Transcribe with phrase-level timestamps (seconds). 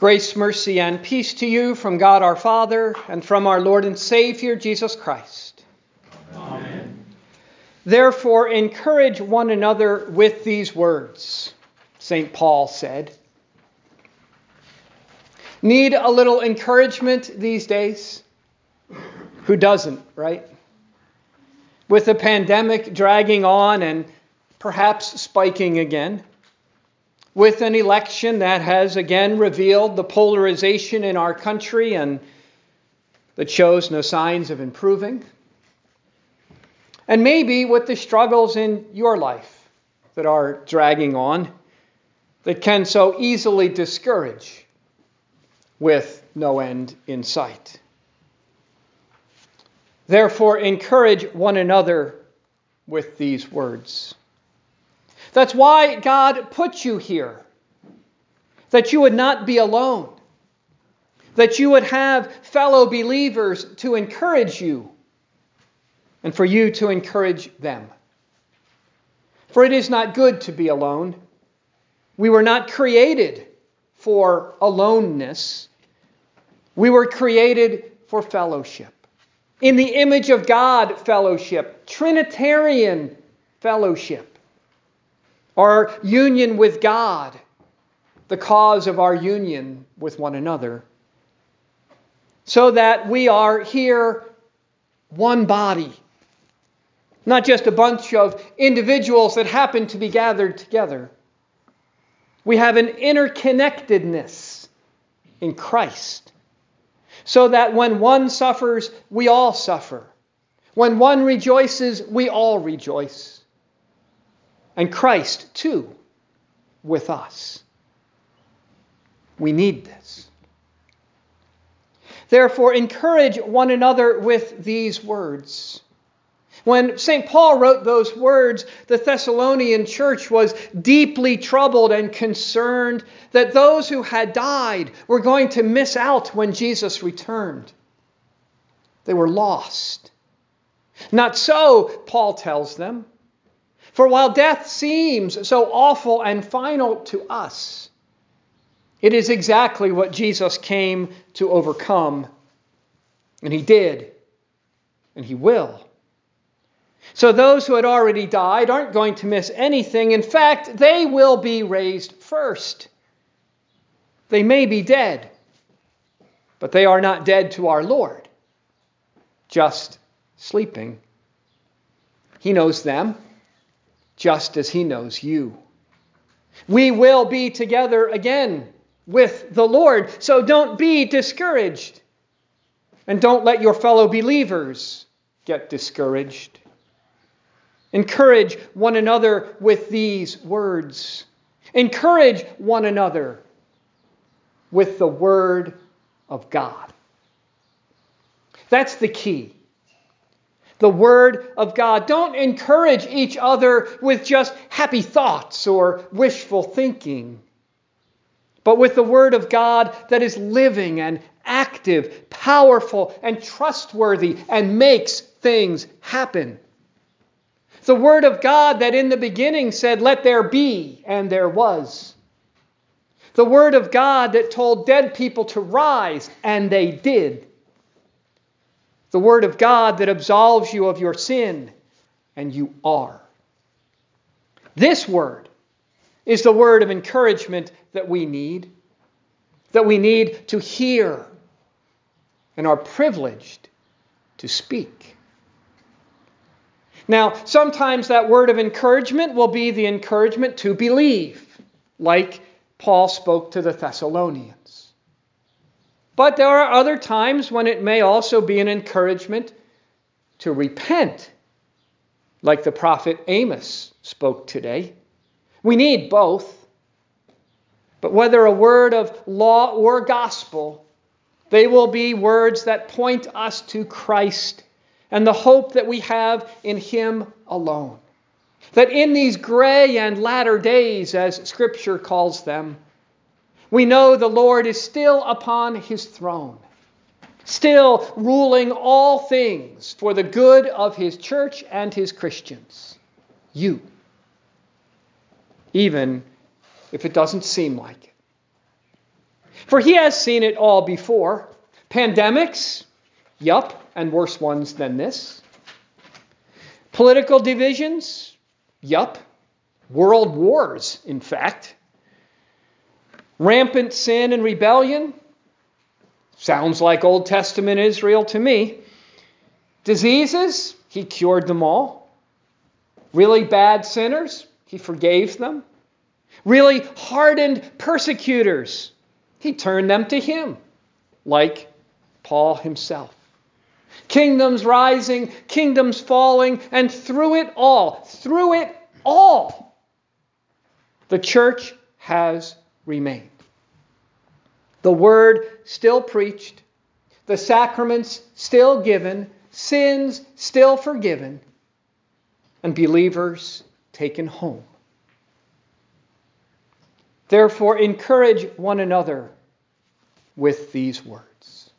[0.00, 3.96] Grace, mercy, and peace to you from God our Father and from our Lord and
[3.96, 5.64] Savior Jesus Christ.
[6.34, 7.04] Amen.
[7.86, 11.54] Therefore, encourage one another with these words,
[12.00, 12.32] St.
[12.32, 13.12] Paul said.
[15.62, 18.24] Need a little encouragement these days?
[19.44, 20.44] Who doesn't, right?
[21.88, 24.06] With the pandemic dragging on and
[24.58, 26.24] perhaps spiking again
[27.34, 32.20] with an election that has again revealed the polarization in our country and
[33.36, 35.24] that shows no signs of improving.
[37.08, 39.68] And maybe with the struggles in your life
[40.14, 41.52] that are dragging on,
[42.44, 44.64] that can so easily discourage
[45.80, 47.80] with no end in sight.
[50.06, 52.14] Therefore, encourage one another
[52.86, 54.14] with these words.
[55.34, 57.44] That's why God put you here,
[58.70, 60.08] that you would not be alone,
[61.34, 64.88] that you would have fellow believers to encourage you,
[66.22, 67.90] and for you to encourage them.
[69.48, 71.16] For it is not good to be alone.
[72.16, 73.48] We were not created
[73.96, 75.68] for aloneness.
[76.76, 78.94] We were created for fellowship.
[79.60, 83.16] In the image of God, fellowship, Trinitarian
[83.60, 84.33] fellowship
[85.56, 87.38] our union with God,
[88.28, 90.84] the cause of our union with one another,
[92.44, 94.24] so that we are here
[95.10, 95.92] one body,
[97.24, 101.10] not just a bunch of individuals that happen to be gathered together.
[102.44, 104.68] We have an interconnectedness
[105.40, 106.32] in Christ,
[107.24, 110.04] so that when one suffers, we all suffer.
[110.74, 113.33] When one rejoices, we all rejoice
[114.76, 115.94] and Christ too
[116.82, 117.62] with us.
[119.38, 120.28] We need this.
[122.28, 125.80] Therefore, encourage one another with these words.
[126.64, 127.26] When St.
[127.26, 134.02] Paul wrote those words, the Thessalonian church was deeply troubled and concerned that those who
[134.02, 137.70] had died were going to miss out when Jesus returned.
[139.04, 140.10] They were lost.
[141.12, 143.04] Not so, Paul tells them.
[143.94, 147.90] For while death seems so awful and final to us,
[149.00, 152.26] it is exactly what Jesus came to overcome.
[153.40, 154.10] And he did,
[155.14, 155.88] and he will.
[157.12, 160.10] So those who had already died aren't going to miss anything.
[160.10, 162.88] In fact, they will be raised first.
[164.28, 165.30] They may be dead,
[166.58, 168.28] but they are not dead to our Lord,
[169.46, 170.00] just
[170.34, 170.98] sleeping.
[172.40, 173.14] He knows them
[174.24, 175.54] just as He knows you.
[176.66, 178.72] We will be together again
[179.06, 182.00] with the Lord, so don't be discouraged.
[183.06, 185.04] And don't let your fellow believers
[185.44, 186.58] get discouraged.
[187.92, 191.26] Encourage one another with these words.
[191.74, 193.42] Encourage one another
[194.70, 195.74] with the Word
[196.30, 196.94] of God.
[198.70, 199.54] That's the key
[200.78, 202.06] the Word of God.
[202.06, 207.40] Don't encourage each other with just happy thoughts or wishful thinking,
[208.64, 214.78] but with the Word of God that is living and active, powerful and trustworthy and
[214.78, 216.58] makes things happen.
[217.84, 222.14] The Word of God that in the beginning said, Let there be, and there was.
[223.34, 227.46] The Word of God that told dead people to rise, and they did
[229.14, 231.70] the Word of God that absolves you of your sin,
[232.34, 233.20] and you are.
[234.74, 235.48] This Word
[236.26, 238.72] is the word of encouragement that we need,
[239.70, 241.24] that we need to hear,
[242.56, 243.68] and are privileged
[244.38, 245.16] to speak.
[247.06, 251.60] Now, sometimes that word of encouragement will be the encouragement to believe,
[252.00, 252.40] like
[252.78, 254.63] Paul spoke to the Thessalonians.
[256.16, 259.52] But there are other times when it may also be an encouragement
[260.38, 261.30] to repent,
[262.42, 264.94] like the prophet Amos spoke today.
[265.62, 266.66] We need both.
[268.00, 270.84] But whether a word of law or gospel,
[271.50, 274.62] they will be words that point us to Christ
[275.10, 277.98] and the hope that we have in Him alone.
[278.72, 282.76] That in these gray and latter days, as Scripture calls them,
[283.74, 286.60] we know the Lord is still upon his throne,
[287.44, 292.96] still ruling all things for the good of his church and his Christians.
[293.52, 293.80] You.
[295.72, 296.22] Even
[296.92, 298.12] if it doesn't seem like it.
[299.66, 301.48] For he has seen it all before
[301.90, 302.84] pandemics,
[303.40, 305.42] yup, and worse ones than this.
[306.92, 308.36] Political divisions,
[308.82, 309.18] yup.
[309.90, 311.74] World wars, in fact.
[313.44, 315.12] Rampant sin and rebellion,
[316.38, 318.78] sounds like Old Testament Israel to me.
[319.84, 322.08] Diseases, he cured them all.
[323.12, 325.62] Really bad sinners, he forgave them.
[326.46, 328.92] Really hardened persecutors,
[329.40, 330.56] he turned them to him,
[331.26, 331.70] like
[332.22, 333.14] Paul himself.
[334.08, 339.76] Kingdoms rising, kingdoms falling, and through it all, through it all,
[341.08, 342.56] the church has
[342.86, 343.33] remained.
[344.84, 346.60] The word still preached,
[347.24, 351.40] the sacraments still given, sins still forgiven,
[352.62, 353.64] and believers
[353.94, 354.62] taken home.
[357.28, 359.30] Therefore, encourage one another
[360.36, 361.70] with these words.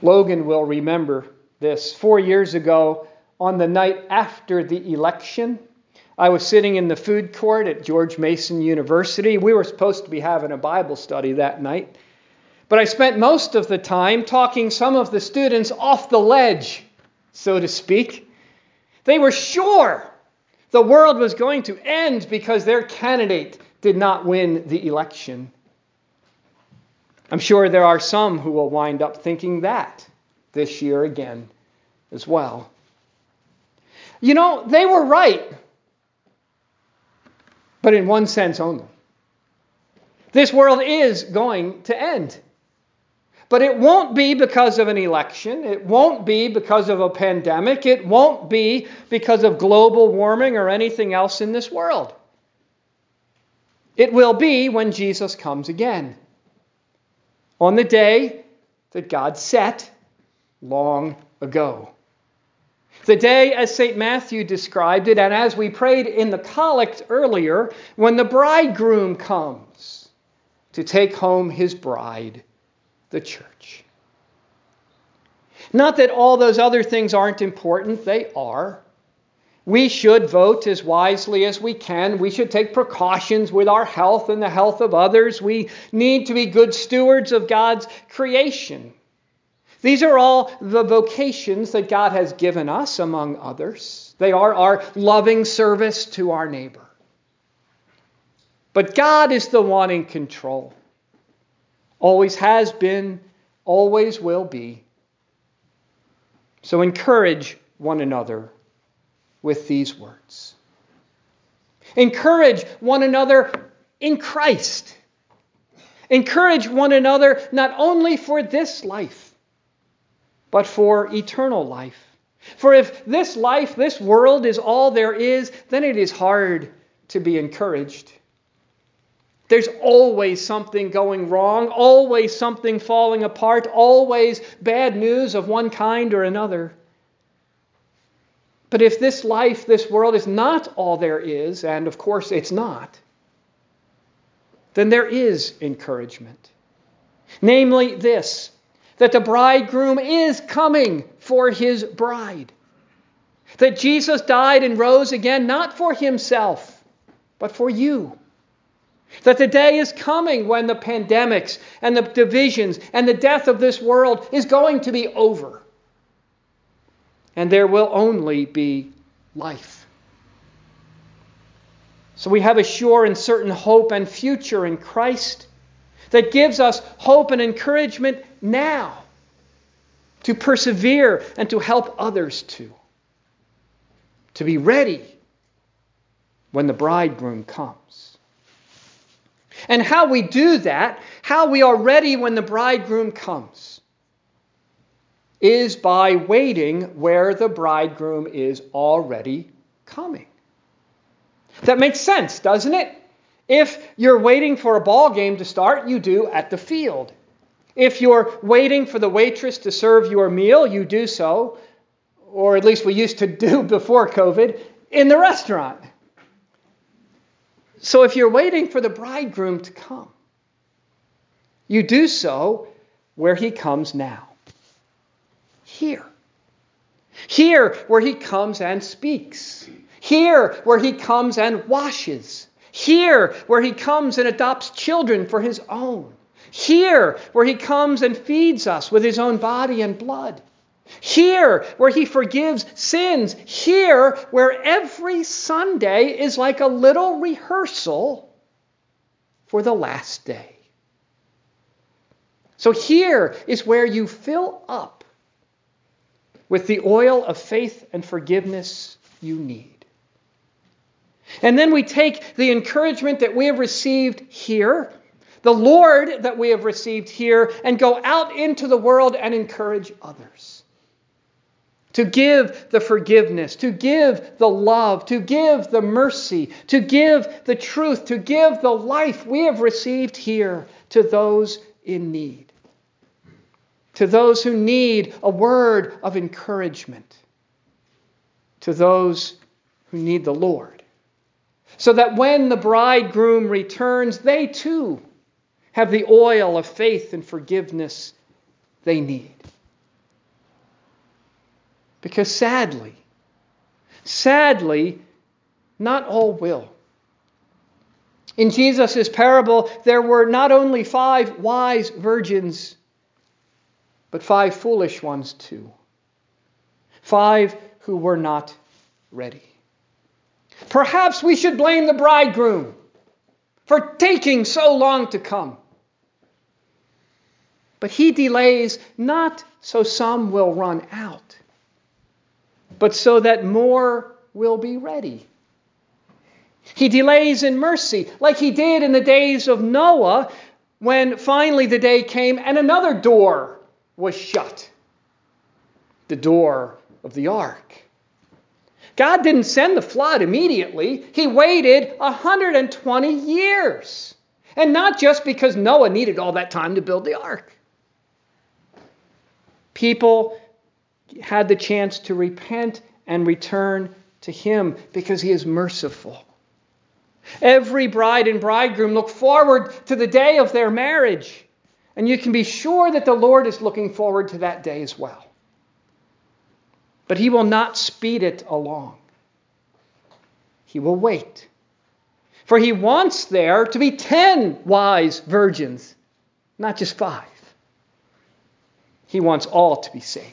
[0.00, 1.26] Logan will remember
[1.60, 1.92] this.
[1.92, 3.06] Four years ago,
[3.38, 5.58] on the night after the election,
[6.18, 9.38] I was sitting in the food court at George Mason University.
[9.38, 11.96] We were supposed to be having a Bible study that night.
[12.68, 16.84] But I spent most of the time talking some of the students off the ledge,
[17.32, 18.30] so to speak.
[19.04, 20.08] They were sure
[20.70, 25.50] the world was going to end because their candidate did not win the election.
[27.30, 30.06] I'm sure there are some who will wind up thinking that
[30.52, 31.48] this year again
[32.10, 32.70] as well.
[34.20, 35.42] You know, they were right,
[37.82, 38.84] but in one sense only.
[40.32, 42.38] This world is going to end.
[43.48, 45.64] But it won't be because of an election.
[45.64, 47.84] It won't be because of a pandemic.
[47.84, 52.14] It won't be because of global warming or anything else in this world.
[53.94, 56.16] It will be when Jesus comes again.
[57.60, 58.46] On the day
[58.92, 59.90] that God set
[60.62, 61.90] long ago.
[63.04, 63.96] The day, as St.
[63.96, 70.08] Matthew described it, and as we prayed in the collect earlier, when the bridegroom comes
[70.72, 72.44] to take home his bride
[73.10, 73.84] the church.
[75.72, 78.80] Not that all those other things aren't important, they are.
[79.64, 82.18] We should vote as wisely as we can.
[82.18, 85.40] We should take precautions with our health and the health of others.
[85.40, 88.92] We need to be good stewards of God's creation.
[89.82, 94.14] These are all the vocations that God has given us, among others.
[94.18, 96.86] They are our loving service to our neighbor.
[98.72, 100.72] But God is the one in control
[102.02, 103.20] always has been,
[103.64, 104.82] always will be.
[106.62, 108.50] So encourage one another
[109.40, 110.54] with these words.
[111.96, 113.52] Encourage one another
[114.00, 114.96] in Christ.
[116.10, 119.21] Encourage one another not only for this life,
[120.52, 121.98] but for eternal life.
[122.58, 126.72] For if this life, this world is all there is, then it is hard
[127.08, 128.12] to be encouraged.
[129.48, 136.14] There's always something going wrong, always something falling apart, always bad news of one kind
[136.14, 136.72] or another.
[138.70, 142.52] But if this life, this world is not all there is, and of course it's
[142.52, 142.98] not,
[144.74, 146.50] then there is encouragement.
[147.40, 148.50] Namely, this
[148.98, 152.52] that the bridegroom is coming for his bride.
[153.58, 156.82] That Jesus died and rose again, not for himself,
[157.38, 158.18] but for you.
[159.24, 163.60] That the day is coming when the pandemics and the divisions and the death of
[163.60, 165.62] this world is going to be over.
[167.36, 168.92] And there will only be
[169.34, 169.86] life.
[172.14, 175.46] So we have a sure and certain hope and future in Christ
[176.10, 179.02] that gives us hope and encouragement now
[180.24, 182.72] to persevere and to help others to.
[184.34, 185.02] To be ready
[186.50, 188.16] when the bridegroom comes.
[189.68, 193.80] And how we do that, how we are ready when the bridegroom comes,
[195.40, 199.48] is by waiting where the bridegroom is already
[199.86, 200.26] coming.
[201.62, 202.96] That makes sense, doesn't it?
[203.48, 207.12] If you're waiting for a ball game to start, you do at the field.
[207.74, 211.58] If you're waiting for the waitress to serve your meal, you do so,
[212.32, 214.60] or at least we used to do before COVID,
[214.90, 215.80] in the restaurant.
[217.80, 220.08] So if you're waiting for the bridegroom to come,
[221.66, 222.68] you do so
[223.16, 224.28] where he comes now.
[225.64, 226.04] Here.
[227.26, 229.68] Here where he comes and speaks.
[230.00, 232.46] Here where he comes and washes.
[232.72, 236.12] Here, where he comes and adopts children for his own.
[236.52, 240.42] Here, where he comes and feeds us with his own body and blood.
[241.00, 243.32] Here, where he forgives sins.
[243.46, 248.30] Here, where every Sunday is like a little rehearsal
[249.46, 250.56] for the last day.
[252.58, 255.04] So here is where you fill up
[256.50, 259.86] with the oil of faith and forgiveness you need.
[261.40, 264.92] And then we take the encouragement that we have received here,
[265.42, 269.92] the Lord that we have received here, and go out into the world and encourage
[270.00, 270.62] others.
[271.94, 277.54] To give the forgiveness, to give the love, to give the mercy, to give the
[277.54, 282.50] truth, to give the life we have received here to those in need.
[283.94, 287.14] To those who need a word of encouragement,
[288.60, 289.34] to those
[289.90, 290.82] who need the Lord,
[291.76, 295.02] so that when the bridegroom returns, they too
[295.72, 298.14] have the oil of faith and forgiveness
[298.84, 299.34] they need.
[302.00, 302.94] Because sadly,
[304.04, 305.00] sadly,
[305.78, 306.68] not all will.
[308.36, 312.76] In Jesus' parable, there were not only five wise virgins
[314.12, 315.72] but five foolish ones too.
[317.00, 318.54] Five who were not
[319.10, 319.42] ready.
[320.68, 322.74] Perhaps we should blame the bridegroom
[323.66, 325.56] for taking so long to come.
[327.82, 331.36] But he delays not so some will run out,
[332.78, 335.26] but so that more will be ready.
[336.76, 340.30] He delays in mercy, like he did in the days of Noah,
[340.78, 343.58] when finally the day came and another door
[343.96, 344.70] was shut
[346.06, 347.82] the door of the ark.
[348.94, 354.14] God didn't send the flood immediately, He waited 120 years.
[354.54, 357.52] And not just because Noah needed all that time to build the ark.
[359.82, 360.38] People
[361.20, 366.24] had the chance to repent and return to Him because He is merciful.
[367.40, 371.44] Every bride and bridegroom look forward to the day of their marriage.
[371.96, 374.96] And you can be sure that the Lord is looking forward to that day as
[374.96, 375.26] well.
[377.08, 378.98] But He will not speed it along,
[380.64, 381.48] He will wait.
[382.46, 385.92] For He wants there to be ten wise virgins,
[386.56, 387.31] not just five.
[389.12, 390.26] He wants all to be saved.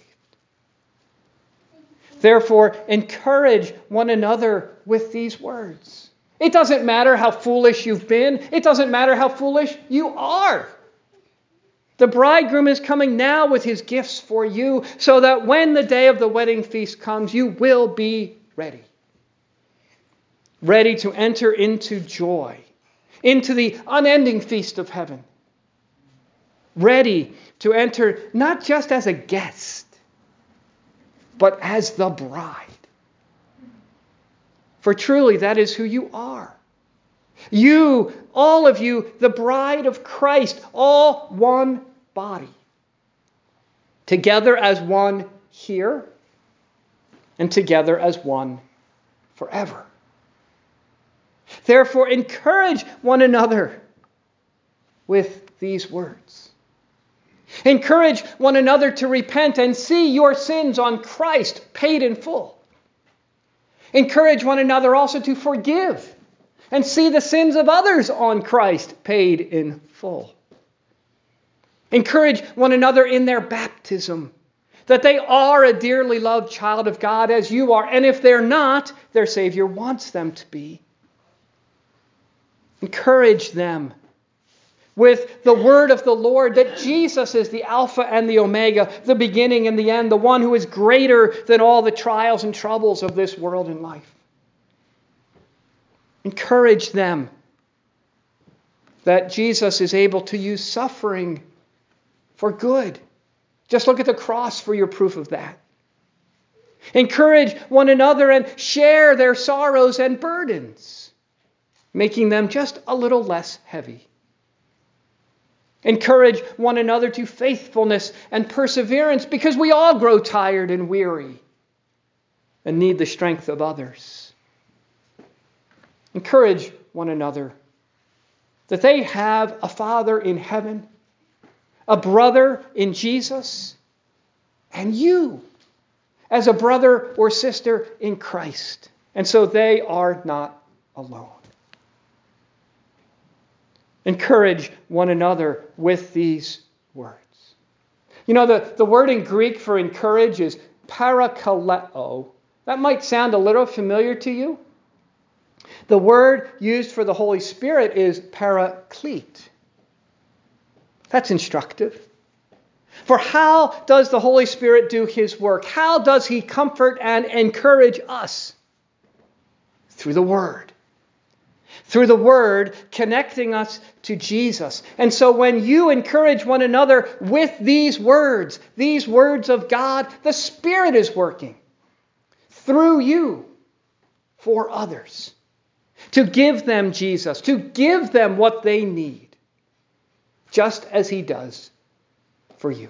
[2.22, 6.10] Therefore, encourage one another with these words.
[6.40, 10.70] It doesn't matter how foolish you've been, it doesn't matter how foolish you are.
[11.98, 16.08] The bridegroom is coming now with his gifts for you, so that when the day
[16.08, 18.86] of the wedding feast comes, you will be ready.
[20.62, 22.58] Ready to enter into joy,
[23.24, 25.26] into the unending feast of heaven.
[26.76, 29.86] Ready to enter not just as a guest,
[31.38, 32.66] but as the bride.
[34.82, 36.54] For truly, that is who you are.
[37.52, 41.82] You, all of you, the bride of Christ, all one
[42.14, 42.50] body.
[44.06, 46.06] Together as one here,
[47.38, 48.60] and together as one
[49.36, 49.86] forever.
[51.66, 53.82] Therefore, encourage one another
[55.08, 56.49] with these words.
[57.66, 62.58] Encourage one another to repent and see your sins on Christ paid in full.
[63.94, 66.16] Encourage one another also to forgive
[66.72, 70.34] and see the sins of others on Christ paid in full.
[71.92, 74.32] Encourage one another in their baptism,
[74.86, 78.42] that they are a dearly loved child of God as you are, and if they're
[78.42, 80.80] not, their Savior wants them to be.
[82.82, 83.94] Encourage them
[85.00, 89.16] with the word of the Lord that Jesus is the Alpha and the Omega, the
[89.16, 93.02] beginning and the end, the one who is greater than all the trials and troubles
[93.02, 94.14] of this world and life.
[96.26, 97.30] Encourage them
[99.06, 101.44] that Jesus is able to use suffering
[102.36, 103.00] for good.
[103.70, 105.58] Just look at the cross for your proof of that.
[106.94, 111.12] Encourage one another and share their sorrows and burdens,
[111.94, 114.06] making them just a little less heavy.
[115.84, 121.40] Encourage one another to faithfulness and perseverance because we all grow tired and weary
[122.66, 124.34] and need the strength of others.
[126.14, 127.54] Encourage one another
[128.68, 130.88] that they have a Father in heaven
[131.90, 133.76] a brother in Jesus,
[134.72, 135.42] and you
[136.30, 138.90] as a brother or sister in Christ.
[139.16, 140.62] And so they are not
[140.96, 141.39] alone.
[144.06, 146.62] Encourage one another with these
[146.94, 147.56] words.
[148.26, 152.28] You know, the, the word in Greek for encourage is parakaleo.
[152.66, 154.60] That might sound a little familiar to you.
[155.88, 159.50] The word used for the Holy Spirit is paraclete.
[161.10, 162.08] That's instructive.
[163.06, 165.66] For how does the Holy Spirit do his work?
[165.66, 168.54] How does he comfort and encourage us?
[169.90, 170.72] Through the Word.
[171.90, 174.84] Through the Word connecting us to Jesus.
[175.00, 180.32] And so when you encourage one another with these words, these words of God, the
[180.32, 181.56] Spirit is working
[182.52, 183.46] through you
[184.38, 185.34] for others
[186.12, 189.36] to give them Jesus, to give them what they need,
[190.52, 191.72] just as He does
[192.60, 192.90] for you.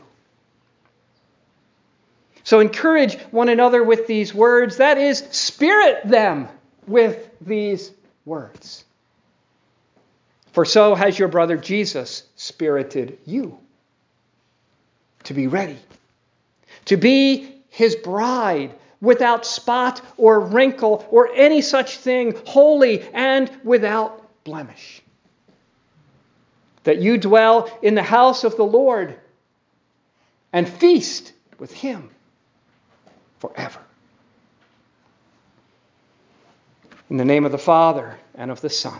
[2.44, 4.76] So encourage one another with these words.
[4.78, 6.50] That is, spirit them
[6.86, 7.92] with these
[8.26, 8.84] words.
[10.60, 13.58] For so has your brother Jesus spirited you
[15.24, 15.80] to be ready,
[16.84, 24.44] to be his bride without spot or wrinkle or any such thing, holy and without
[24.44, 25.02] blemish.
[26.84, 29.18] That you dwell in the house of the Lord
[30.52, 32.10] and feast with him
[33.40, 33.80] forever.
[37.10, 39.00] In the name of the Father, and of the Son,